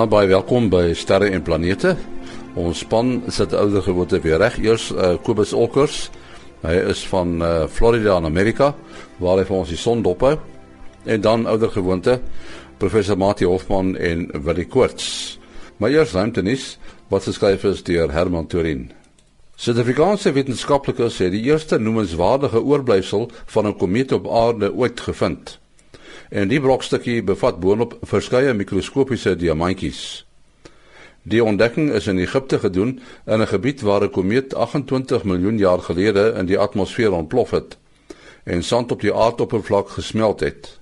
[0.00, 1.90] Goeienaand baie welkom by Sterre en Planete.
[2.56, 4.54] Ons span sit ouer gewoonte weer reg.
[4.64, 6.06] Eers uh, Kobus Olkers.
[6.62, 8.70] Hy is van uh, Florida in Amerika
[9.20, 10.38] waar hy vir ons die son dop hou.
[11.04, 12.16] En dan ouer gewoonte
[12.80, 15.36] professor Mati Hofman en Willie Koorts.
[15.76, 16.70] Maar eers ruimtenis
[17.12, 18.86] wat geskryf is deur Herman Turin.
[19.60, 25.58] Suid-Afrikaanse wetenskaplikes het die eerste noemenswaardige oorblyfsel van 'n komeet op aarde ooit gevind.
[26.30, 30.02] En die brokstukkie bevat boonop verskeie mikroskopiese diamantjies.
[31.22, 35.78] Die ontdekking is in Egipte gedoen in 'n gebied waar 'n komeet 28 miljoen jaar
[35.78, 37.76] gelede in die atmosfeer ontplof het
[38.44, 40.78] en sand op die aardoppervlak gesmelt het.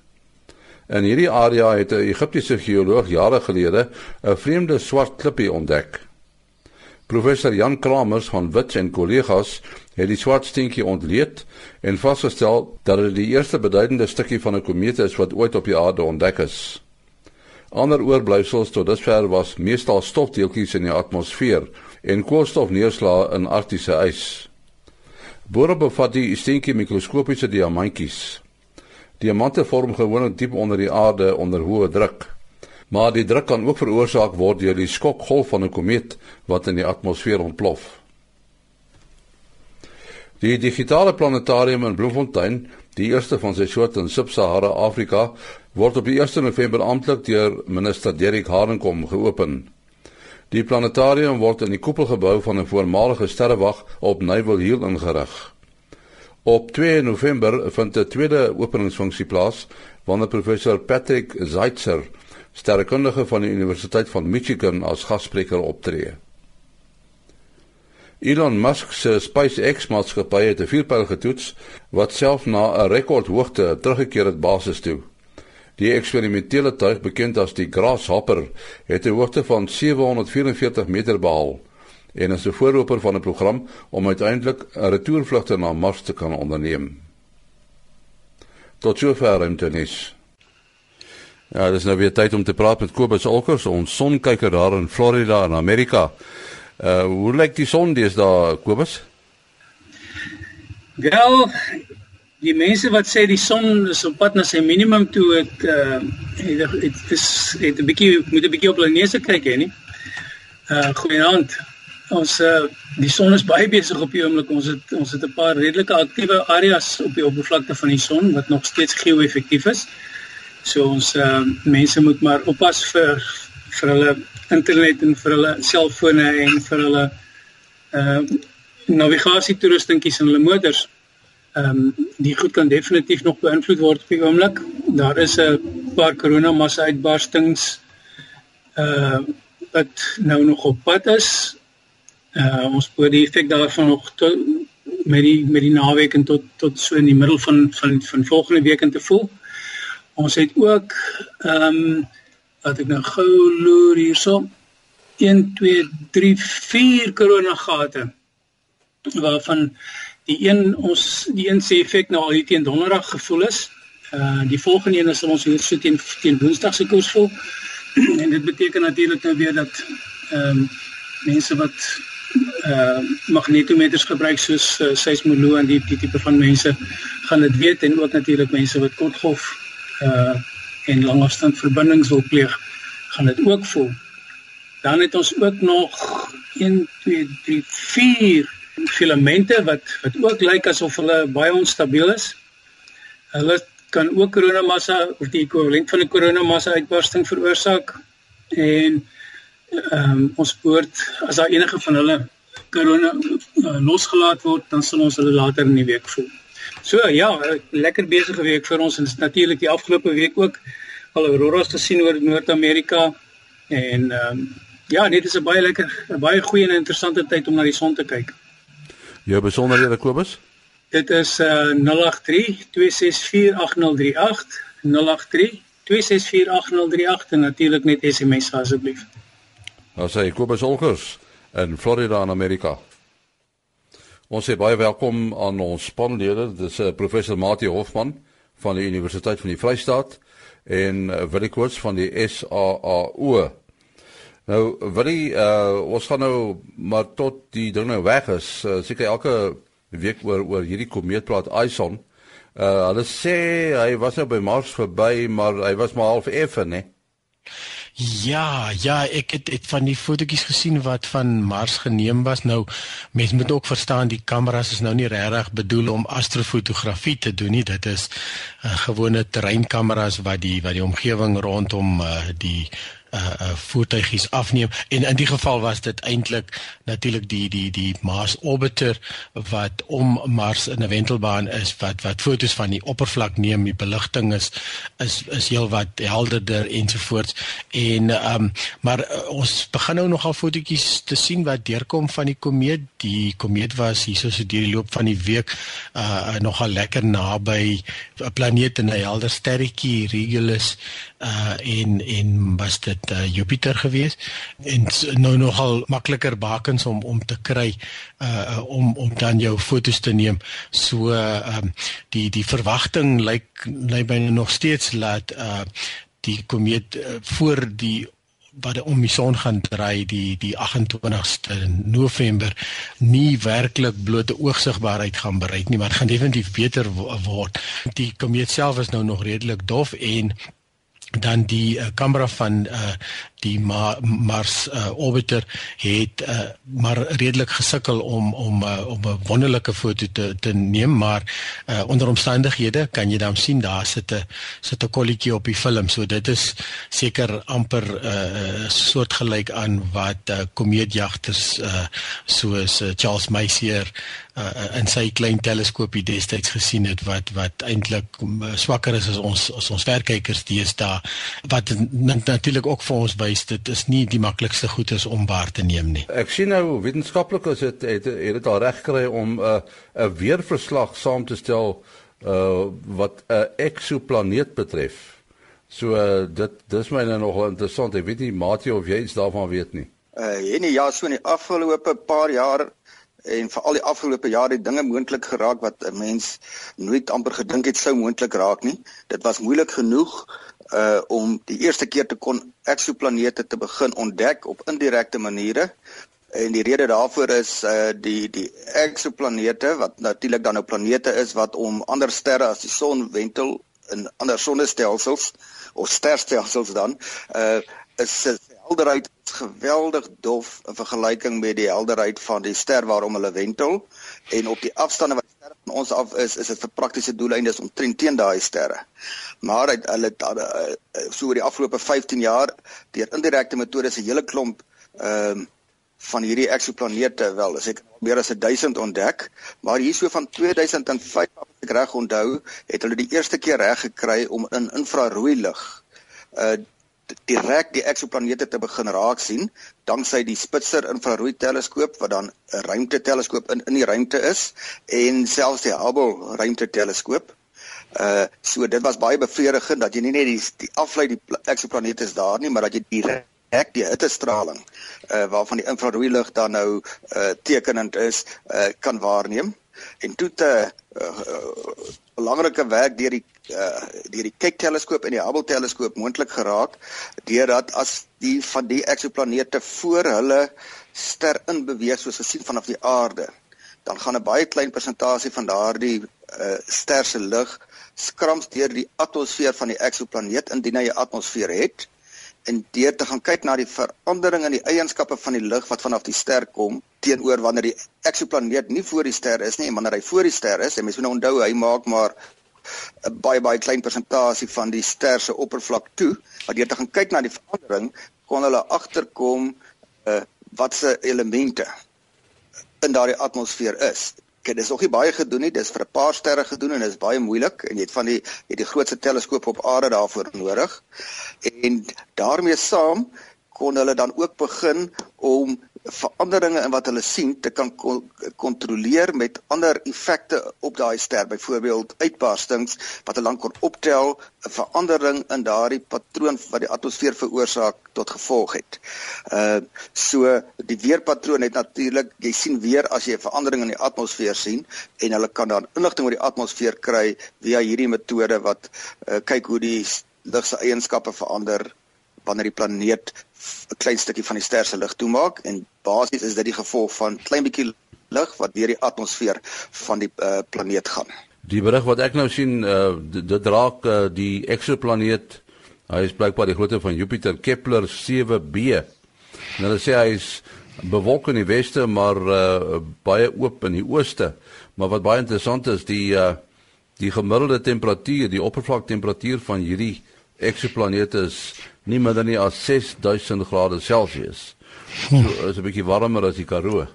[0.86, 3.88] In hierdie area het 'n Egiptiese geoloog jare gelede
[4.22, 6.06] 'n vreemde swart klippie ontdek.
[7.06, 9.62] Professor Jan Kramers van Wits en kollegas
[9.98, 11.42] het die swart steentjie ontleed
[11.82, 15.64] en vasgestel dat dit die eerste beduidende stukkie van 'n komeet is wat ooit op
[15.64, 16.82] die aarde ontdek is.
[17.68, 21.68] Ander oorblyfsels tot dusver was meestal stofdeeltjies in die atmosfeer
[22.02, 24.48] en koolstofneerslae in arktiese ys.
[25.46, 28.42] Boere bevat die steentjie mikroskopiese diamantjies.
[29.18, 32.38] Diamante vorm gewoonlik diep onder die aarde onder hoë druk
[32.88, 36.74] maar die druk kan ook veroorsaak word deur die skokgolf van 'n komeet wat in
[36.74, 37.97] die atmosfeer ontplof.
[40.39, 42.58] Die digitale planetarium in Bloemfontein,
[42.94, 45.33] die eerste van sy soort in Sub-Sahara Afrika,
[45.75, 49.56] word op 1 November amptelik deur minister Derek Harenkom geopen.
[50.55, 55.55] Die planetarium word in die koepelgebou van 'n voormalige sterrewag op Naval Hill ingerig.
[56.45, 59.67] Op 2 November vind 'n tweede openingsfunksie plaas
[60.05, 62.02] wanneer professor Patrick Zeitzer
[62.52, 66.14] sterrekundige van die Universiteit van Michigan as gasspreker optree.
[68.19, 71.55] Elon Musk se SpaceX maatskappy het 'n vuurpyl getoets
[71.91, 75.01] wat self na 'n rekordhoogte teruggekeer het basis toe.
[75.74, 78.48] Die eksperimentele tuig bekend as die Grasshopper
[78.86, 81.61] het 'n hoogte van 744 meter behaal
[82.14, 86.35] en is 'n voorloper van 'n program om uiteindelik 'n retourvlugte na Mars te kan
[86.35, 87.00] onderneem.
[88.79, 90.17] Tot sover internis.
[91.48, 94.89] Ja, dis nou weer tyd om te praat met Kobus Olkers, ons sonkyker daar in
[94.89, 96.12] Florida in Amerika.
[96.78, 99.00] Uh hoe lyk die son deesdae, Kobus?
[100.94, 101.48] Wel,
[102.46, 105.98] die mense wat sê die son is op pad na sy minimum toe, ek uh
[106.38, 107.24] dit is
[107.58, 109.72] het 'n bietjie moet 'n bietjie op hulle neuse kyk hè nie.
[110.70, 111.58] Uh goeienaand.
[112.14, 114.50] Ons uh die son is baie besig op die oomblik.
[114.50, 118.33] Ons het ons het 'n paar redelike aktiewe areas op die oppervlakte van die son
[118.38, 119.86] wat nog steeds geo-effektief is.
[120.62, 123.18] So ons uh, mense moet maar oppas vir
[123.70, 124.14] vir hulle
[124.51, 127.11] internet en vir hulle selfone en vir hulle
[127.98, 128.23] uh
[128.88, 130.87] navigasie toerustingkies in hulle motors.
[131.56, 134.61] Ehm um, die goed kan definitief nog beïnvloed word op die oomblik.
[135.00, 137.81] Daar is 'n paar koronamassa uitbarstings
[138.76, 139.20] uh
[139.73, 141.56] wat nou nog op pad is.
[142.32, 144.37] Uh ons moet die effek daarvan nog tot,
[145.05, 148.25] met die met die naweek en tot tot so in die middel van van van
[148.25, 149.31] volgende week in te voel.
[150.14, 150.94] Ons het ook
[151.38, 152.08] ehm um,
[152.62, 153.32] wat ek nou gou
[153.62, 154.43] loer hierso
[155.19, 158.08] 1 2 3 4 korona gate
[159.14, 159.76] waarvan
[160.29, 163.70] die een ons die een sê effek nou al hier teen donderdag gevoel is.
[164.12, 167.31] Uh die volgende een is ons hier so teen teen woensdag se koers voel.
[168.23, 169.85] en dit beteken natuurlik nou weer dat
[170.31, 170.69] ehm um,
[171.25, 171.88] mense wat
[172.69, 176.75] uh magnetometers gebruik soos uh, seismoloë en die, die tipe van mense
[177.31, 179.49] gaan dit weet en ook natuurlik mense wat kortgolf
[180.02, 180.37] uh
[180.88, 182.54] en langafstand verbindings wil pleeg,
[183.14, 183.90] gaan dit ook voel.
[184.82, 185.99] Dan het ons ook nog
[186.58, 188.56] 1 2 3 4
[188.87, 192.31] filamente wat wat ook lyk asof hulle baie onstabiel is.
[193.34, 193.58] Hulle
[193.90, 197.94] kan ook koronamassa of die ekwivalent van 'n koronamassa uitbarsting veroorsaak
[198.49, 199.06] en
[199.90, 202.19] ehm um, ons poort as daar enige van hulle
[202.70, 206.29] korona uh, losgelaat word, dan sal ons hulle later in die week voel.
[206.83, 207.31] So ja,
[207.71, 210.59] lekker besige week vir ons en natuurlik die afgelope week ook
[211.13, 213.13] al auroras gesien oor Noord-Amerika
[213.69, 214.49] en ehm um,
[214.89, 217.73] ja, dit is 'n baie lekker, 'n baie goeie en interessante tyd om na die
[217.73, 218.33] son te kyk.
[219.25, 220.39] Jou besonderhede Kobus?
[220.89, 224.47] Dit is uh 083 264 8038
[224.83, 229.05] 083 264 8038 en natuurlik net SMS asseblief.
[229.95, 231.19] Ons sê Kobus Olgers
[231.55, 232.79] in Florida in Amerika.
[234.29, 236.51] Ons sê baie welkom aan ons spanlede.
[236.53, 238.11] Dit is uh, professor Mati Hofman
[238.61, 240.19] van die Universiteit van die Vrystaat
[240.69, 243.47] en uh, Willie Koorts van die SAAO.
[244.53, 244.61] Nou
[244.99, 248.51] Willie, uh, ons gaan nou maar tot die ding nou weg is.
[248.69, 249.35] Uh, Seker elke
[249.97, 251.97] week oor oor hierdie komeet praat Ison.
[252.53, 253.39] Uh, hulle sê
[253.79, 256.85] hy was nou by Mars verby, maar hy was maar half effe, né?
[257.99, 262.45] Ja, ja, ek het, het van die fotootjies gesien wat van Mars geneem was.
[262.47, 262.61] Nou
[263.11, 267.50] mense moet ook verstaan die kameras is nou nie regtig bedoel om astrofotografie te doen
[267.50, 267.65] nie.
[267.67, 268.06] Dit is
[268.62, 272.69] uh, gewone terreinkameras wat die wat die omgewing rondom uh, die
[273.10, 274.69] uh uh voertuigies afneem.
[274.88, 278.99] En in die geval was dit eintlik natuurlik die die die Mars orbiter
[279.32, 283.75] wat om Mars in 'n wentelbaan is wat wat fotos van die oppervlak neem die
[283.75, 284.50] beligting is
[284.96, 287.34] is is heelwat helderder ensovoorts
[287.70, 292.37] en um maar uh, ons begin nou nogal fotootjies te sien wat deurkom van die
[292.38, 292.81] komeet.
[292.96, 295.55] Die komeet was hierso so deur die loop van die week
[295.94, 297.82] uh nogal lekker naby
[298.20, 300.76] 'n planeet in 'n helder sterretjie Regulus
[301.19, 304.17] uh en en was dit uh, Jupiter gewees
[304.62, 304.87] en
[305.19, 307.75] nou nogal makliker bakens om om te kry
[308.23, 310.38] uh om om dan jou fotos te neem
[310.70, 311.59] so uh,
[312.09, 315.65] die die verwagting lyk lyk byna nog steeds laat uh
[316.20, 318.06] die komeet uh, voor die
[318.61, 322.55] wat om die son gaan draai die die 28ste November
[322.99, 326.91] nie werklik blote oogsigbaarheid gaan bereik nie maar gaan definitief beter
[327.25, 327.59] word.
[327.94, 330.32] Die komeet self is nou nog redelik dof en
[331.10, 332.93] dan die uh, kamera van uh,
[333.44, 335.44] die Ma Mars uh, orbiter
[335.76, 340.96] het uh, maar redelik gesukkel om om uh, om 'n wonderlike foto te te neem
[340.96, 341.23] maar
[341.67, 344.23] uh, onder omstandighede kan jy dan sien daar sit 'n
[344.61, 345.88] sit 'n kolletjie op die film.
[345.88, 346.55] So dit is
[346.88, 351.87] seker amper 'n uh, soortgelyk aan wat uh, komeetjagters uh,
[352.25, 353.93] soos uh, Charles Messier
[354.38, 358.20] uh, in sy klein teleskoopie destyds gesien het wat wat eintlik
[358.55, 361.00] swakker is as ons as ons verkykers deesdae
[361.52, 361.73] wat
[362.26, 365.65] natuurlik ook vir ons wys dit is nie die maklikste goed is om waar te
[365.67, 366.07] neem nie.
[366.09, 369.61] Ek sien nou wetenskaplikes het het, het dit al reg gekry om 'n uh,
[370.07, 371.83] 'n weerverslag saam te stel
[372.25, 372.67] uh
[373.01, 374.97] wat 'n uh, eksoplaneet betref.
[375.69, 377.95] So uh, dit dis my nou nogal interessant.
[377.95, 379.89] Ek weet nie Matie of jy iets daarvan weet nie.
[380.17, 382.71] Uh nee, ja, so in die afgelope paar jaar
[383.29, 386.39] en veral die afgelope jare het dinge moontlik geraak wat 'n mens
[386.77, 388.81] nooit amper gedink het sou moontlik raak nie.
[389.07, 390.25] Dit was moeilik genoeg
[390.75, 395.70] uh om die eerste keer te kon eksoplanete te begin ontdek op indirekte maniere.
[396.37, 398.50] En die rede daarvoor is uh die die
[398.85, 403.61] eksoplanete wat natuurlik dan nou planete is wat om ander sterre as die son wentel
[403.91, 405.32] in ander sonnestelsels
[405.73, 406.99] of sterstelsels dan
[407.37, 407.61] uh
[407.99, 408.37] is sy
[408.69, 413.81] helderheid geweldig dof in vergelyking met die helderheid van die ster waarom hulle wentel
[414.38, 415.28] en op die afstande wat
[415.70, 418.81] ons af is is dit vir praktiese doeleindes omtrent teen daai sterre.
[419.41, 420.75] Maar hy hulle uh,
[421.11, 422.55] so oor die afgelope 15 jaar
[422.97, 424.62] deur indirekte metodes 'n hele klomp
[424.99, 425.47] ehm uh,
[425.99, 429.25] van hierdie eksoplanete wel as ek meer as 1000 ontdek
[429.67, 432.38] maar hier so van 2005 as ek reg onthou
[432.70, 435.62] het hulle die eerste keer reg gekry om in infrarooi lig
[436.38, 436.56] uh
[437.28, 439.49] direk die eksoplanete te begin raak sien
[439.88, 444.52] danksy die Spitzer infrarooi teleskoop wat dan 'n ruimteteleskoop in in die ruimte is
[444.87, 447.34] en selfs die Hubble ruimteteleskoop.
[448.00, 452.05] Uh so dit was baie bevredigend dat jy nie net die, die aflei die eksoplanete
[452.05, 454.60] is daar nie, maar dat jy direk die hittestraling
[455.10, 456.82] uh waarvan die infrarooi lig dan nou
[457.17, 459.55] uh tekenend is, uh kan waarneem.
[459.98, 465.17] En toe te uh, uh, belangrike werk deur die uh, deur die Keck teleskoop en
[465.17, 466.76] die Hubble teleskoop moontlik geraak
[467.31, 470.40] deurdat as die van die eksoplanete voor hulle
[470.93, 473.28] ster in beweeg soos gesien vanaf die aarde
[473.88, 477.58] dan gaan 'n baie klein persentasie van daardie uh, ster se lig
[477.94, 481.88] skrams deur die atmosfeer van die eksoplaneet indien hy 'n atmosfeer het
[482.48, 485.84] en deur te gaan kyk na die verandering in die eienskappe van die lig wat
[485.84, 487.76] vanaf die ster kom teenoor wanneer die
[488.10, 490.86] eksoplaneet nie voor die ster is nie en wanneer hy voor die ster is en
[490.86, 492.14] mense moet nou onthou hy maak maar
[493.08, 496.13] 'n baie baie klein persentasie van die ster se oppervlak toe
[496.46, 497.93] maar deur te gaan kyk na die verandering
[498.27, 499.55] kon hulle agterkom
[500.06, 500.22] uh,
[500.60, 501.67] wat se elemente
[502.87, 504.13] in daardie atmosfeer is
[504.48, 505.51] Kyk, dis nog nie baie gedoen nie.
[505.53, 508.06] Dis vir 'n paar sterre gedoen en dit is baie moeilik en jy het van
[508.06, 510.82] die jy het die grootste teleskoop op aarde daarvoor nodig.
[511.53, 511.84] En
[512.14, 513.10] daarmee saam
[513.58, 517.70] kon hulle dan ook begin om veranderinge in wat hulle sien te kan
[518.37, 524.50] kontroleer met ander effekte op daai ster, byvoorbeeld uitbarstings wat hulle dan kon optel, 'n
[524.50, 528.80] verandering in daardie patroon wat die atmosfeer veroorsaak tot gevolg het.
[529.32, 529.61] Uh
[529.92, 534.35] so die weerpatroon het natuurlik, jy sien weer as jy 'n verandering in die atmosfeer
[534.35, 534.66] sien
[534.99, 538.70] en hulle kan dan inligting oor die atmosfeer kry via hierdie metode wat
[539.08, 539.87] uh, kyk hoe die
[540.23, 541.75] lig se eienskappe verander
[542.28, 543.12] wanneer die planeet
[543.73, 546.92] 'n klein stukkie van die ster se lig toemaak en basies is dit die gevolg
[547.00, 547.73] van klein bietjie
[548.14, 549.40] lig wat deur die atmosfeer
[549.87, 551.11] van die uh, planeet gaan.
[551.49, 555.42] Die berig wat ek nou sien, uh, dit raak uh, die eksoplaneet
[555.88, 558.64] Hy is blykbaar die grootte van Jupiter Kepler 7b.
[559.56, 560.26] En hulle sê hy is
[560.92, 564.35] bewolk in die weste maar uh, baie oop in die ooste.
[564.76, 566.35] Maar wat baie interessant is, die uh,
[567.00, 570.02] die gemiddelde temperatuur, die oppervlaktemperatuur van hierdie
[570.44, 571.38] eksoplaneet is
[571.88, 574.54] nie minder nie as 6000 grade Celsius.
[575.09, 576.87] So is 'n bietjie warmer as die Karoo.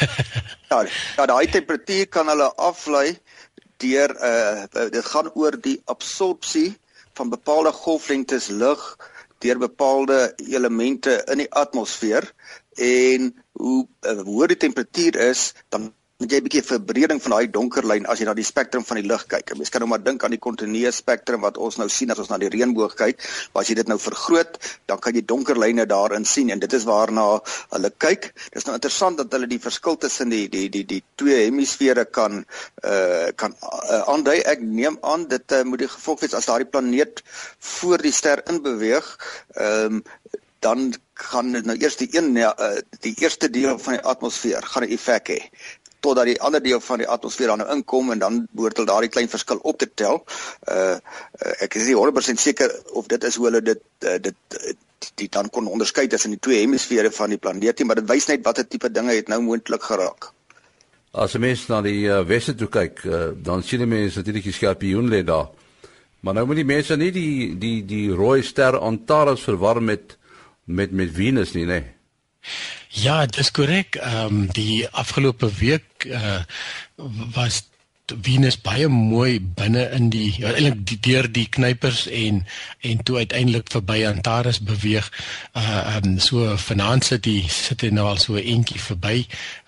[0.70, 0.78] ja,
[1.16, 3.16] ja, daai temperatuur kan hulle aflei
[3.82, 6.74] deur uh dit gaan oor die absorpsie
[7.18, 8.82] van bepaalde golflengtes lig
[9.44, 12.24] deur bepaalde elemente in die atmosfeer
[12.80, 15.92] en hoe uh, hoër die temperatuur is, dan
[16.24, 18.96] moet jy 'n bietjie verbreding van daai donker lyn as jy na die spektrum van
[18.96, 19.52] die lig kyk.
[19.52, 22.30] Jy kan nou maar dink aan die kontinue spektrum wat ons nou sien as ons
[22.30, 23.20] na die reënboog kyk.
[23.52, 26.72] Maar as jy dit nou vergroot, dan kan jy donker lyne daarin sien en dit
[26.72, 27.40] is waarna
[27.74, 28.32] hulle kyk.
[28.52, 32.04] Dit is nou interessant dat hulle die verskil tussen die die die die twee hemisfere
[32.04, 32.44] kan
[32.84, 34.40] uh kan uh, aandui.
[34.48, 37.22] Ek neem aan dit uh, moet die gevolg wees as daardie planeet
[37.58, 39.16] voor die ster inbeweeg.
[39.56, 40.04] Ehm um,
[40.64, 42.32] dan gaan nou eers die een
[43.04, 45.40] die eerste deel van die atmosfeer gaan 'n effek hê
[46.04, 49.12] totdat die ander deel van die atmosfeer dan nou inkom en dan behoort hulle daardie
[49.16, 50.22] klein verskil op te tel.
[50.68, 54.58] Uh, uh ek is nie 100% seker of dit is hoe hulle dit uh, dit
[54.60, 54.76] uh,
[55.20, 58.44] die dan kon onderskei tussen die twee hemisfere van die planeet, maar dit wys net
[58.46, 60.30] watter tipe dinge het nou moontlik geraak.
[61.14, 64.48] As jy mens na die uh, weste toe kyk, uh, dan sien jy mense natuurlik
[64.48, 65.52] die skorpioen lê daar.
[66.24, 70.16] Maar nou moet die mense nie die die die rooi ster Antares verwar met
[70.64, 71.84] met met Venus nie, nee.
[72.88, 73.94] Ja, dis korrek.
[73.94, 76.42] Ehm um, die afgelope week uh
[77.34, 77.62] was
[78.12, 82.42] Venus baie mooi binne in die ja, eintlik deur die knypers en
[82.84, 85.06] en toe uiteindelik verby Antares beweeg.
[85.56, 89.22] Uh um so vanaand sit die sit hy nou al so eentjie verby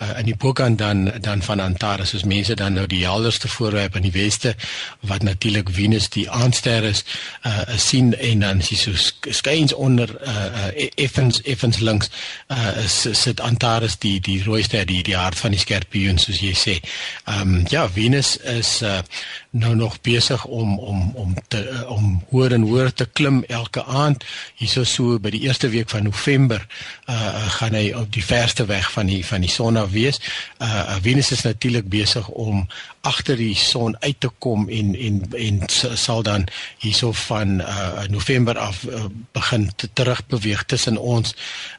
[0.04, 3.96] uh in die bokant dan dan van Antares is mense dan nou die helderste voorwerp
[3.96, 4.52] in die weste
[5.00, 7.06] wat natuurlik Venus die aandster is
[7.48, 8.92] uh sien en dan is so
[9.32, 10.36] skuins onder uh,
[10.76, 12.12] uh effens effens links
[12.52, 16.52] uh sit Antares die die rooi ster die die hart van die skorpioen soos jy
[16.52, 16.78] sê.
[17.24, 18.98] Um ja, Venus is is uh,
[19.50, 23.84] nou nog besig om om om te uh, om hoër en hoër te klim elke
[23.84, 24.24] aand.
[24.54, 26.66] Hierso so by die eerste week van November
[27.10, 30.20] uh gaan hy op die verste weg van die van die son af wees.
[30.58, 32.66] Uh Venus is natuurlik besig om
[33.06, 35.62] agter die son uit te kom en en en
[35.94, 36.46] sal dan
[36.82, 41.34] hierso van uh November af uh, begin te terug beweeg tussen ons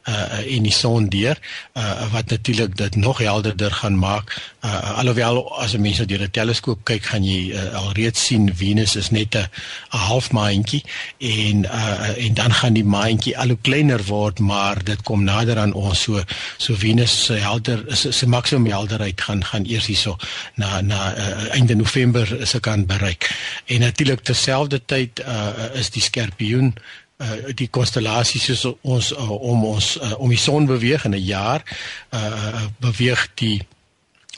[0.08, 1.38] uh en die son deur
[1.74, 4.36] uh wat natuurlik dit nog helderder gaan maak
[4.66, 8.50] uh alhoewel as 'n mens nou deur 'n teleskoop kyk gaan jy uh, alreeds sien
[8.62, 9.48] Venus is net 'n
[9.90, 10.84] halfmaantjie
[11.20, 15.58] en uh en dan gaan die maantjie al hoe kleiner word maar dit kom nader
[15.60, 16.24] aan ons so
[16.58, 20.18] so Venus se helder se se maksimum helderheid gaan gaan eers hierso
[20.56, 23.30] na na uh, einde November se kan bereik.
[23.66, 26.74] En natuurlik terselfdertyd uh, is die skorpioen
[27.18, 31.26] uh, die konstellasie soos ons uh, om ons uh, om die son beweeg in 'n
[31.26, 31.64] jaar
[32.14, 33.66] uh, beweeg die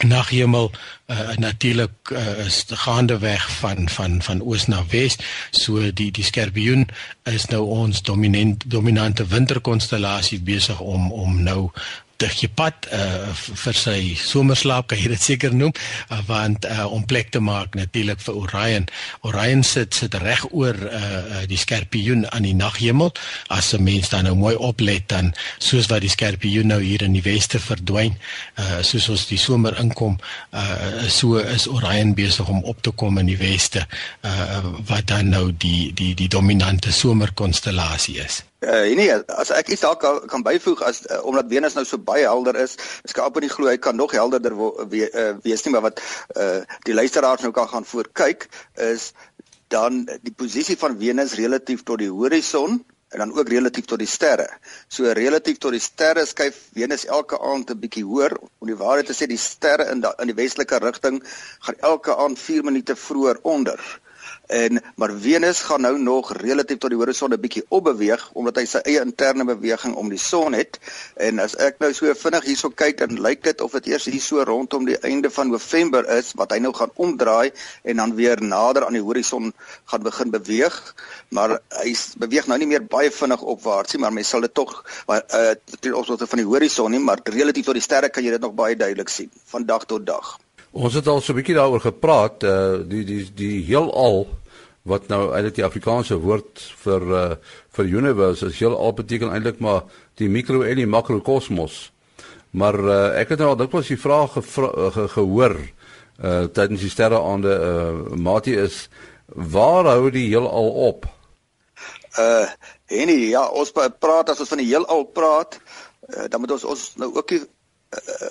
[0.03, 0.71] naghemel
[1.07, 5.17] uh, natuurlik uh, is gaande weg van van van oos na wes
[5.51, 6.87] so die die skorpioen
[7.23, 11.71] is nou ons dominant dominante winterkonstellasie besig om om nou
[12.19, 17.05] stukkie pad uh vir sy somerslaap kan jy dit seker noem uh, want uh om
[17.07, 18.88] plek te maak natuurlik vir Orion.
[19.23, 23.13] Orion sit sit reg oor uh die skorpioen aan die naghemel.
[23.47, 27.15] As 'n mens dan nou mooi oplet dan soos wat die skorpioen nou hier in
[27.15, 28.19] die weste verdwyn,
[28.59, 30.19] uh soos ons die somer inkom,
[30.51, 33.88] uh so is Orion besig om op te kom in die weste
[34.27, 38.48] uh wat dan nou die die die dominante somerkonstellasie is.
[38.59, 39.07] Uh, nee,
[39.39, 42.73] as ek iets dalk kan byvoeg as uh, omdat Venus nou so baie helder is,
[43.15, 46.01] op in die glo hy kan nog helderder we, uh, wees nie, maar wat
[46.35, 48.49] uh, die luisteraars nou kan gaan voorkyk
[48.83, 49.13] is
[49.71, 52.81] dan die posisie van Venus relatief tot die horison
[53.15, 54.49] en dan ook relatief tot die sterre.
[54.91, 58.35] So relatief tot die sterre skuif Venus elke aand 'n bietjie hoër.
[58.59, 61.23] Om die waarheid te sê, die sterre in da, in die westelike rigting
[61.59, 63.79] gaan elke aand 4 minute vroeër onder
[64.49, 68.65] en maar Venus gaan nou nog relatief tot die horison 'n bietjie opbeweeg omdat hy
[68.65, 70.79] sy eie interne beweging om die son het.
[71.13, 74.21] En as ek nou so vinnig hierso kyk dan lyk dit of dit eers hier
[74.21, 77.51] so rondom die einde van November is wat hy nou gaan omdraai
[77.83, 79.53] en dan weer nader aan die horison
[79.85, 80.95] gaan begin beweeg.
[81.29, 84.83] Maar hy beweeg nou nie meer baie vinnig opwaarts nie maar mens sal dit tog
[85.07, 88.41] uh, ten opsigte van die horison nie maar relatief tot die sterre kan jy dit
[88.41, 90.39] nog baie duidelik sien van dag tot dag.
[90.71, 94.27] Ons het al so 'n bietjie daaroor gepraat, uh die die die heelal
[94.89, 97.25] wat nou eintlik die Afrikaanse woord vir uh
[97.77, 99.86] vir universe is heelal beteken eintlik maar
[100.19, 101.91] die mikro en die makrokosmos.
[102.51, 106.91] Maar uh ek het nou al dikwels die vraag gevra, ge, gehoor uh tydens die
[106.93, 108.88] sterreaande uh Matie is
[109.29, 111.05] waar hou die heelal op?
[112.17, 112.50] Uh
[112.89, 115.60] Henny, ja, ons praat as ons van die heelal praat,
[116.10, 118.29] uh, dan moet ons ons nou ook nie uh,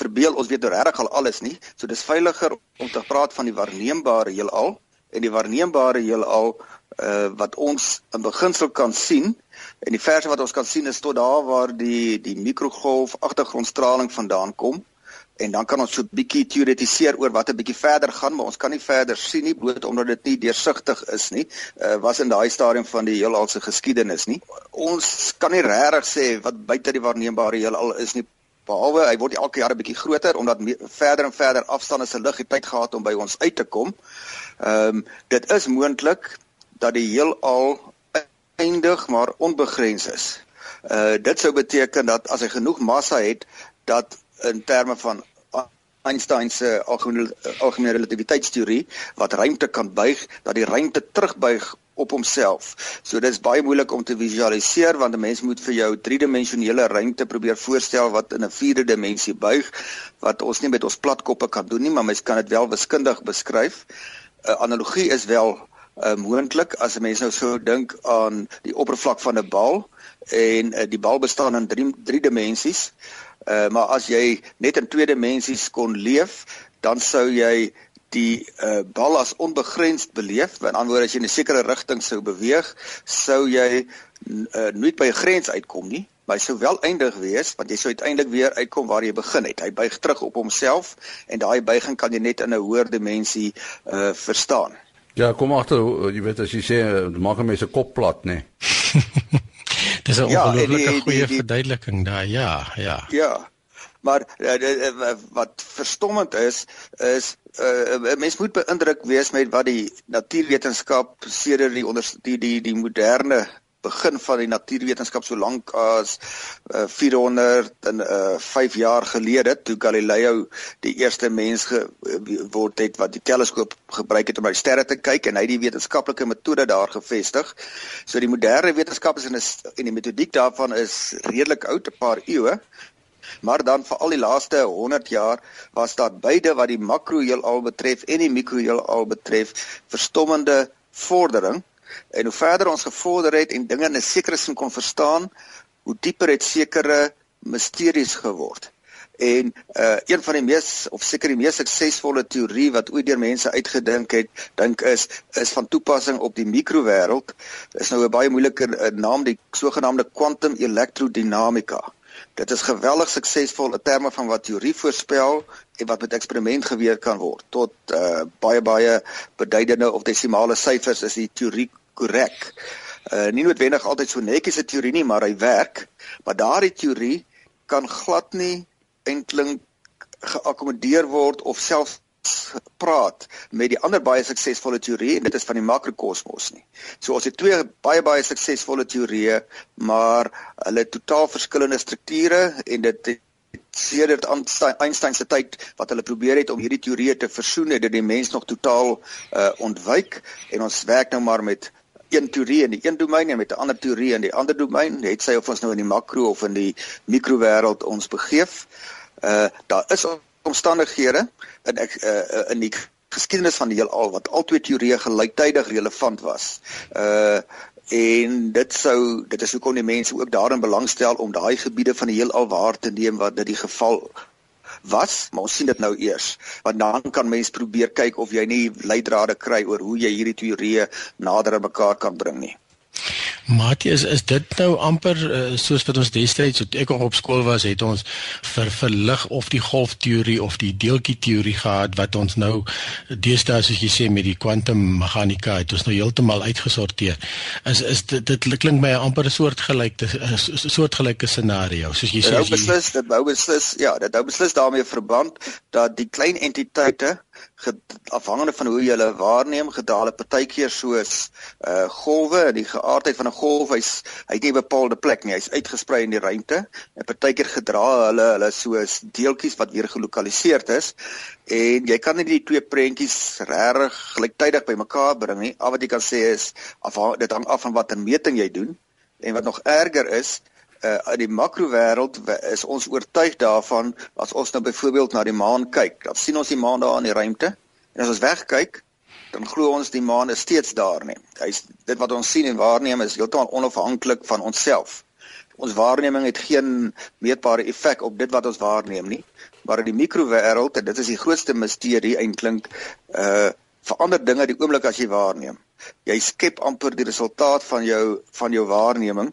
[0.00, 1.56] verbeel ons weet nou regtig al alles nie.
[1.76, 4.78] So dis veiliger om te praat van die waarneembare heelal
[5.10, 6.56] en die waarneembare heelal
[6.98, 9.36] uh wat ons in beginsel kan sien
[9.78, 14.12] en die verse wat ons kan sien is tot daar waar die die mikrogolf agtergrondstraling
[14.12, 14.82] vandaan kom
[15.38, 18.46] en dan kan ons so 'n bietjie teoretiseer oor wat 'n bietjie verder gaan maar
[18.46, 21.46] ons kan nie verder sien nie bloot omdat dit nie deursigtig is nie
[21.82, 24.40] uh, was in daai stadium van die heelal se geskiedenis nie.
[24.70, 28.26] Ons kan nie regtig sê wat buite die waarneembare heelal is nie
[28.66, 30.58] behalwe hy word elke jaar 'n bietjie groter omdat
[31.00, 33.94] verder en verder afstande se lig het tyd gehad om by ons uit te kom
[34.58, 36.38] ehm um, dit is moontlik
[36.78, 37.78] dat die heelal
[38.56, 40.42] eindig maar onbegrens is.
[40.90, 43.46] Uh dit sou beteken dat as hy genoeg massa het
[43.84, 45.22] dat in terme van
[46.02, 52.74] Einstein se algemene algemene relativiteitsteorie wat ruimte kan buig, dat die ruimte terugbuig op homself.
[53.02, 56.86] So dit is baie moeilik om te visualiseer want 'n mens moet vir jou driedimensionele
[56.86, 59.70] ruimte probeer voorstel wat in 'n vierde dimensie buig
[60.18, 63.22] wat ons nie met ons platkoppe kan doen nie, maar mens kan dit wel wiskundig
[63.22, 63.86] beskryf.
[64.42, 65.58] 'n uh, Analogie is wel
[66.02, 69.88] uh, moontlik as 'n mens nou sou dink aan die oppervlak van 'n bal
[70.30, 72.92] en uh, die bal bestaan in drie, drie dimensies.
[73.48, 76.44] Uh, maar as jy net in twee dimensies kon leef,
[76.80, 77.72] dan sou jy
[78.08, 80.60] die uh, bal as onbegrensd beleef.
[80.60, 84.96] Met ander woorde, as jy in 'n sekere rigting sou beweeg, sou jy uh, nooit
[84.96, 86.06] by 'n grens uitkom nie.
[86.28, 89.48] Maar hy sou wel eindig wees want jy sou uiteindelik weer uitkom waar jy begin
[89.48, 89.62] het.
[89.64, 90.92] Hy buig terug op homself
[91.26, 93.54] en daai buiging kan jy net in 'n hoër dimensie
[93.88, 94.76] uh verstaan.
[95.16, 95.80] Ja, kom agter,
[96.12, 96.76] jy weet as jy sê
[97.16, 98.34] maak 'n mens se kop plat, nê.
[98.34, 98.44] Nee.
[100.06, 102.26] Dis 'n ja, ongelooflike goeie die, verduideliking daar.
[102.26, 103.06] Ja, ja.
[103.08, 103.48] Ja.
[104.00, 111.24] Maar uh, wat verstommend is is uh, mens moet beïndruk wees met wat die natuurwetenskap
[111.26, 113.48] sedert die onder die die die moderne
[113.88, 116.18] begin van die natuurwetenskap so lank as
[116.74, 120.46] uh, 400 en uh, 5 jaar gelede toe Galileo
[120.86, 124.98] die eerste mens geword het wat die teleskoop gebruik het om na die sterre te
[125.00, 127.54] kyk en hy die wetenskaplike metode daar gevestig.
[128.04, 131.98] So die moderne wetenskap is en, is, en die metodiek daarvan is redelik oud, 'n
[131.98, 132.58] paar eeue.
[133.40, 135.42] Maar dan vir al die laaste 100 jaar
[135.76, 139.52] was daar beide wat die makroheelal betref en die mikroheelal betref
[139.86, 141.62] verstommende vordering
[142.10, 145.30] En hoe verder ons gevorder het en dinge in 'n sekere sin kon verstaan,
[145.82, 148.72] hoe dieper het sekere misteries geword.
[149.18, 153.18] En uh een van die mees of seker die mees suksesvolle teorie wat ooit deur
[153.18, 155.08] mense uitgedink het, dink is
[155.42, 157.34] is van toepassing op die mikrowêreld.
[157.72, 161.82] Is nou 'n baie moeilike uh, naam, die sogenaamde quantum elektrodinamika.
[162.34, 165.44] Dit is geweldig suksesvol in terme van wat teorie voorspel
[165.86, 167.44] wat met eksperiment geweer kan word.
[167.48, 168.98] Tot uh baie baie
[169.36, 172.52] beduidende of desimale syfers is die teorie korrek.
[173.12, 175.86] Uh nie noodwendig altyd so netjies 'n teorie nie, maar hy werk.
[176.24, 177.24] Maar daardie teorie
[177.66, 178.66] kan glad nie
[179.04, 179.60] eintlik
[180.20, 182.00] geakkommodeer word of selfs
[182.76, 186.64] praat met die ander baie suksesvolle teorieë en dit is van die makrokosmos nie.
[186.98, 189.40] So ons het twee baie baie suksesvolle teorieë,
[189.88, 190.30] maar
[190.66, 193.14] hulle totaal verskillende strukture en dit
[193.78, 194.26] sedert
[194.78, 198.04] Einstein se tyd wat hulle probeer het om hierdie teorieë te versoen het dit die
[198.04, 201.70] mens nog totaal uh, ontwyk en ons werk nou maar met
[202.08, 205.02] een teorie in die een domein en met 'n ander teorie in die ander domein,
[205.02, 208.66] het sy of ons nou in die makro of in die mikrowêreld ons begeef.
[209.24, 210.06] Uh daar is
[210.42, 211.28] omstandighede
[211.64, 212.72] in ek uh in die
[213.08, 216.60] geskiedenis van die heelal wat albei teorieë gelyktydig relevant was.
[216.96, 217.40] Uh
[217.88, 222.10] en dit sou dit is hoekom die mense ook daarin belangstel om daai gebiede van
[222.10, 224.02] die heelal waar te neem wat dit die geval
[224.82, 226.36] was, maar ons sien dit nou eers.
[226.62, 230.36] Want dan kan mens probeer kyk of jy nie leidrade kry oor hoe jy hierdie
[230.44, 232.56] teorieë nader aan mekaar kan bring nie.
[233.48, 237.42] Matie is is dit nou amper uh, soos wat ons destyds toe ek op skool
[237.46, 238.04] was het ons
[238.54, 242.64] vir verlig of die golfteorie of die deeltjie teorie gehad wat ons nou
[243.08, 247.16] deesdae soos jy sê met die kwantummeganika het ons nou heeltemal uitgesorteer.
[247.64, 250.38] Is is dit dit klink my amper 'n soortgelyke 'n
[250.76, 252.36] soortgelyke scenario soos jy sê.
[252.36, 255.38] Dit nou beslis dit beslis ja, dit beslis daarmee verband
[255.70, 257.18] dat die klein entiteite
[258.18, 261.30] afhangende van hoe jy hulle waarneem gedale partykeer soos
[261.66, 263.90] uh golwe die geaardheid van 'n golf hy's
[264.28, 267.86] hy het nie 'n bepaalde plek nie hy's uitgesprei in die ruimte en partykeer gedra
[268.08, 270.94] hulle hulle soos deeltjies wat weer gelokaliseer is
[271.48, 275.54] en jy kan nie die twee prentjies regtig gelyktydig bymekaar bring nie.
[275.58, 276.52] Al wat jy kan sê is
[276.84, 278.76] afhang dit hang af van watter meting jy doen
[279.20, 280.38] en wat nog erger is
[280.82, 282.20] in die makrowêreld
[282.52, 286.52] is ons oortuig daarvan as ons nou byvoorbeeld na die maan kyk, dan sien ons
[286.52, 287.54] die maan daar in die ruimte
[287.94, 288.82] en as ons wegkyk,
[289.32, 291.18] dan glo ons die maan is steeds daar nie.
[291.42, 295.02] Hy's dit wat ons sien en waarneem is heeltemal onafhanklik van onsself.
[295.58, 299.24] Ons waarneming het geen meetbare effek op dit wat ons waarneem nie,
[299.66, 302.70] maar in die mikrowêreld en dit is die grootste misterie eintlik
[303.14, 303.50] uh
[303.90, 305.58] verander dinge die oomblik as jy waarneem.
[306.10, 308.02] Jy skep amper die resultaat van jou
[308.40, 309.30] van jou waarneming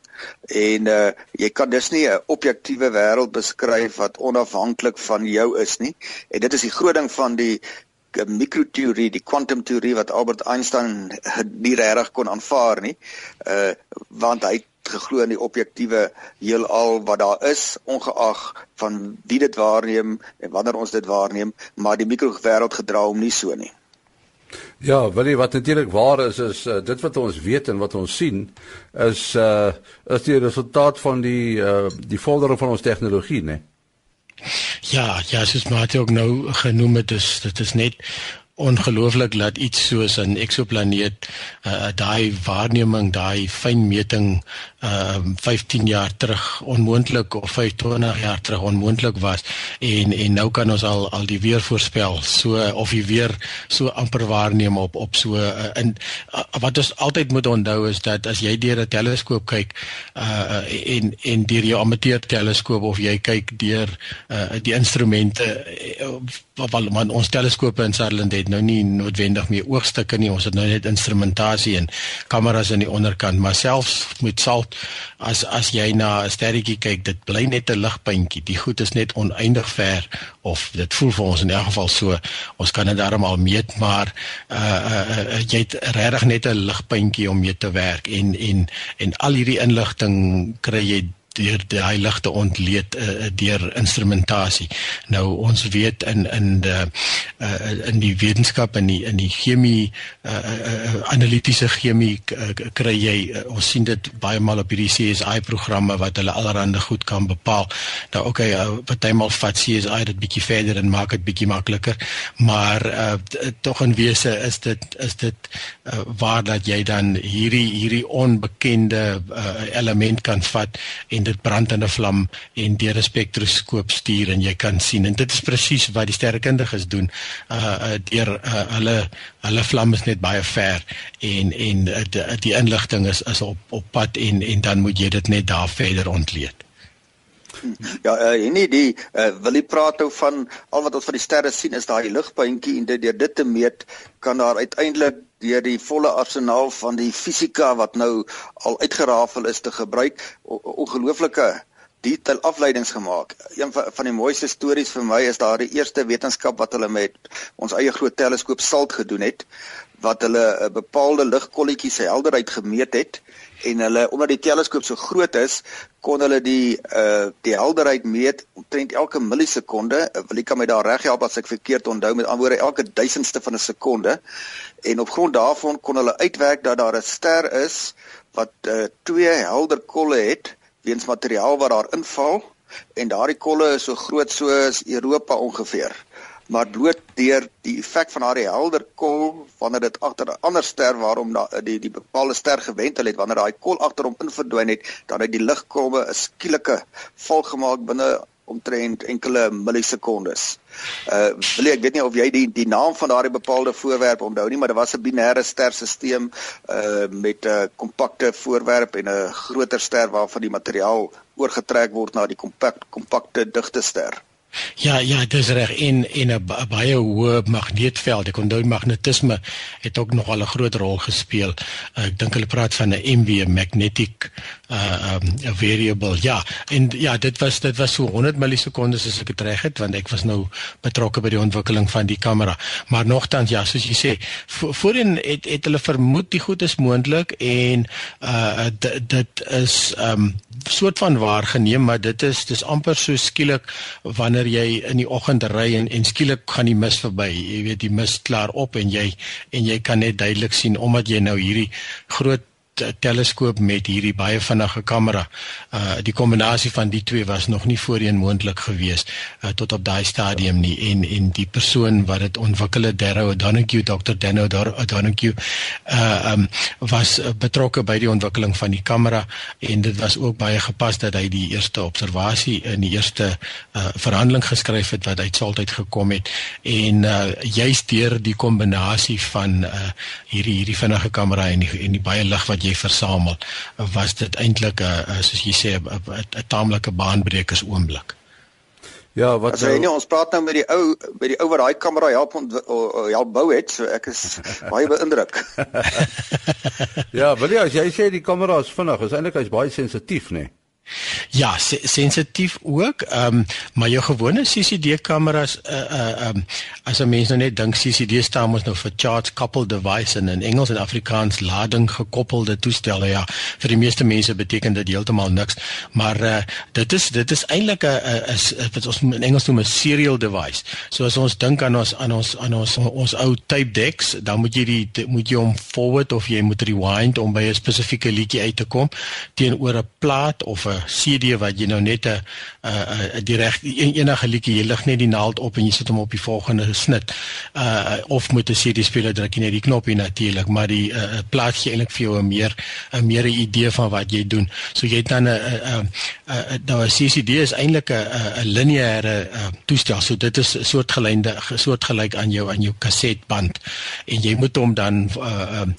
[0.62, 1.08] en uh
[1.42, 5.96] jy kan dus nie 'n objektiewe wêreld beskryf wat onafhanklik van jou is nie.
[6.30, 7.60] En dit is die groot ding van die
[8.24, 11.12] mikroteorie, die kwantumteorie wat Albert Einstein
[11.66, 12.98] nie regtig kon aanvaar nie.
[13.48, 13.74] Uh
[14.10, 18.42] want hy geglo in die objektiewe heelal wat daar is ongeag
[18.82, 23.34] van wie dit waarneem en wanneer ons dit waarneem, maar die mikrowêreld gedra hom nie
[23.34, 23.72] so nie.
[24.86, 27.96] Ja, wil jy wat natuurlik waar is is uh, dit wat ons weet en wat
[27.96, 28.50] ons sien
[29.08, 29.72] is uh
[30.06, 33.62] is die resultaat van die uh die vordering van ons tegnologie, né?
[34.82, 37.96] Ja, ja, soos Maarten ook nou genoem het, is dit is net
[38.56, 41.28] ongelooflik dat iets soos 'n eksoplaneet
[41.68, 44.44] uh, daai waarneming, daai fynmeting
[44.80, 49.44] uh um, 15 jaar terug onmoontlik of 25 jaar terug onmoontlik was
[49.80, 52.22] en en nou kan ons al al die weer voorspel.
[52.22, 53.36] So of die weer
[53.68, 55.96] so amper waarneem op op so uh, in
[56.36, 59.74] uh, wat ons altyd moet onthou is dat as jy deur 'n teleskoop kyk
[60.14, 60.64] uh
[60.96, 63.90] en en deur jou amateur teleskoop of jy kyk deur
[64.30, 65.66] uh die instrumente
[66.02, 66.08] uh,
[66.56, 70.54] wat man ons teleskope in Sutherland het nou nie noodwendig meer oogstukke nie ons het
[70.54, 71.90] nou net instrumentasie en
[72.28, 74.76] kameras aan die onderkant maar selfs met salt
[75.18, 78.44] as as jy na 'n sterretjie kyk, dit bly net 'n ligpuntjie.
[78.44, 80.08] Die goed is net oneindig ver
[80.42, 82.20] of dit voel vir ons in elk geval so.
[82.58, 84.14] Ons kan dit darm al meet, maar
[84.50, 88.68] uh, uh, uh jy het regtig net 'n ligpuntjie om mee te werk en en
[88.98, 94.68] en al hierdie inligting kry jy deur die heiligte ontleed uh, deur instrumentasie.
[95.14, 99.92] Nou ons weet in in die uh, in die wetenskap en die in die chemie
[100.26, 104.92] uh, uh, analitiese chemie uh, kry jy uh, ons sien dit baie maal op hierdie
[104.92, 107.68] CSI programme wat hulle allerhande goed kan bepaal.
[108.16, 111.98] Nou okay, uh, partymal vat CSI dit bietjie verder en maak dit bietjie makliker,
[112.38, 115.52] maar uh, tog in wese is dit is dit
[115.84, 121.72] uh, waar dat jy dan hierdie hierdie onbekende uh, element kan vat en dit brand
[121.72, 122.20] in 'n vlam
[122.54, 125.06] en deur 'n spektroskoop stuur en jy kan sien.
[125.06, 127.10] En dit is presies wat die sterrekundiges doen.
[127.52, 129.10] Uh, uh deur uh, hulle
[129.46, 130.84] hulle vlam is net baie ver
[131.20, 135.00] en en uh, die, die inligting is is op op pad en en dan moet
[135.00, 136.66] jy dit net daar verder ontleed.
[138.04, 141.24] Ja, uh, nie die uh, wil jy praat oor van al wat ons van die
[141.24, 143.86] sterre sien is daai ligpuntjie en dit deur dit te meet
[144.26, 148.26] kan daar uiteindelik deur die volle arsenaal van die fisika wat nou
[148.68, 151.48] al uitgerafel is te gebruik ongelooflike
[152.06, 153.34] detail afleidings gemaak.
[153.58, 157.18] Een van die mooiste stories vir my is daar die eerste wetenskap wat hulle met
[157.56, 159.46] ons eie groot teleskoop SALT gedoen het
[160.06, 163.22] wat hulle 'n bepaalde ligkolletjie se helderheid gemeet het
[163.66, 165.62] en hulle omdat die teleskoop so groot is,
[166.06, 170.02] kon hulle die uh die helderheid meet omtrent elke millisekonde.
[170.12, 172.86] Uh, wil ek kan my daar reg help as ek verkeerd onthou met antwoorde elke
[172.86, 174.20] duisendste van 'n sekonde.
[174.84, 177.94] En op grond daarvan kon hulle uitwerk dat daar 'n ster is
[178.34, 182.44] wat uh twee helder kolle het weens materiaal wat daar inval
[182.94, 185.96] en daardie kolle is so groot soos Europa ongeveer
[186.48, 190.98] maar bloot deur die effek van haar helder kol wanneer dit agter 'n ander ster
[190.98, 194.70] waarom da, die die bepaalde ster gewentel het wanneer daai kol agter hom in verdwyn
[194.70, 196.84] het dan het die ligkolwe 'n skielike
[197.16, 198.10] val gemaak binne
[198.46, 200.44] omtrent enkele millisekondes.
[201.10, 204.48] Uh wil ek weet nie of jy die die naam van daardie bepaalde voorwerp onthou
[204.50, 206.30] nie, maar dit was 'n binêre sterstelsel
[206.70, 212.28] uh met 'n kompakte voorwerp en 'n groter ster waarvan die materiaal oorgetrek word na
[212.28, 214.22] die kompak kompakte digte ster.
[214.76, 218.28] Ja, ja, dis reg in in 'n baie hoë magneetveld.
[218.28, 219.40] Ek onthou magnetisme
[219.82, 221.54] het ook nog al 'n groot rol gespeel.
[221.94, 224.32] Ek dink hulle praat van 'n MV magnetic
[224.68, 226.18] uh um, variable.
[226.22, 229.78] Ja, en ja, dit was dit was so 100 millisekondes as ek dit reg het,
[229.78, 230.48] want ek was nou
[230.82, 232.58] betrokke by die ontwikkeling van die kamera.
[232.88, 234.16] Maar nogtans ja, soos jy sê,
[234.48, 237.86] vo voorheen het het hulle vermoed die goed is moontlik en
[238.22, 238.70] uh
[239.08, 240.34] dit is um
[240.70, 243.70] soort van waargeneem, maar dit is dis amper so skielik
[244.02, 247.30] wanneer jy in die oggend ry en, en skielik gaan die mis verby.
[247.34, 249.10] Jy weet die mis klaar op en jy
[249.52, 251.70] en jy kan net duidelik sien omdat jy nou hierdie
[252.18, 255.24] groot teleskoop met hierdie baie vinnige kamera.
[255.72, 259.06] Uh die kombinasie van die twee was nog nie voorheen moontlik gewees
[259.42, 263.30] uh, tot op daai stadium nie en en die persoon wat dit ontwikkel het, Darrow
[263.30, 264.18] O'Donoghue, Dr.
[264.18, 265.34] Darrow O'Donoghue,
[265.92, 266.48] uh um
[266.80, 269.26] was betrokke by die ontwikkeling van die kamera
[269.60, 273.32] en dit was ook baie gepas dat hy die eerste observasie in die eerste
[273.74, 276.30] uh verhandeling geskryf het wat uit Saltyd gekom het
[276.64, 279.90] en uh juist deur die kombinasie van uh
[280.28, 283.38] hierdie hierdie vinnige kamera en die, en die baie lig wat jy versamel
[283.96, 288.16] was dit eintlik 'n soos jy sê 'n taamlike baanbrekers oomblik.
[289.16, 291.62] Ja, wat sê jy nou, ons praat nou met die ou by die ou wat
[291.62, 294.40] daai kamera help help bou het, so ek is
[294.74, 295.40] baie beïndruk.
[297.22, 300.32] ja, wil jy as jy sê die kamera is vinnig, is eintlik hy's baie sensitief,
[300.36, 300.44] nê?
[300.44, 300.55] Nee?
[301.30, 303.02] Ja, se sensitief ook.
[303.02, 306.46] Ehm um, maar jou gewone CCD kameras uh uh um
[306.84, 310.28] as 'n mens nou net dink CCD staan mos nou vir charge coupled device en
[310.28, 313.06] in Engels en Afrikaans lading gekoppelde toestelle.
[313.06, 315.56] Ja, vir die meeste mense beteken dit heeltemal niks,
[315.92, 319.66] maar uh dit is dit is eintlik 'n is wat ons in Engels noem 'n
[319.66, 320.64] serial device.
[320.90, 324.40] So as ons dink aan ons aan ons aan ons ons ou tape decks, dan
[324.40, 328.12] moet jy die moet jy hom forward of jy moet rewind om by 'n spesifieke
[328.12, 328.90] liedjie uit te kom
[329.34, 332.22] teenoor 'n plaat of 'n CD wat jy nou net 'n
[332.66, 336.00] 'n die reg enige liedjie jy lig net die naald op en jy sit hom
[336.00, 337.14] op die volgende snit.
[337.54, 341.20] Uh of met 'n CD speler druk jy net die knoppie natuurlik, maar die uh,
[341.30, 342.56] plaat gee eintlik vir jou 'n meer
[342.92, 344.50] 'n meer 'n idee van wat jy doen.
[344.74, 345.90] So jy het dan 'n 'n
[346.28, 348.08] 'n nou 'n CD is eintlik 'n
[348.42, 349.28] 'n lineêre
[349.66, 350.02] toestel.
[350.02, 353.60] So dit is 'n soort gelynde soort gelyk aan jou aan jou kasetband
[354.06, 355.76] en jy moet hom dan uh um,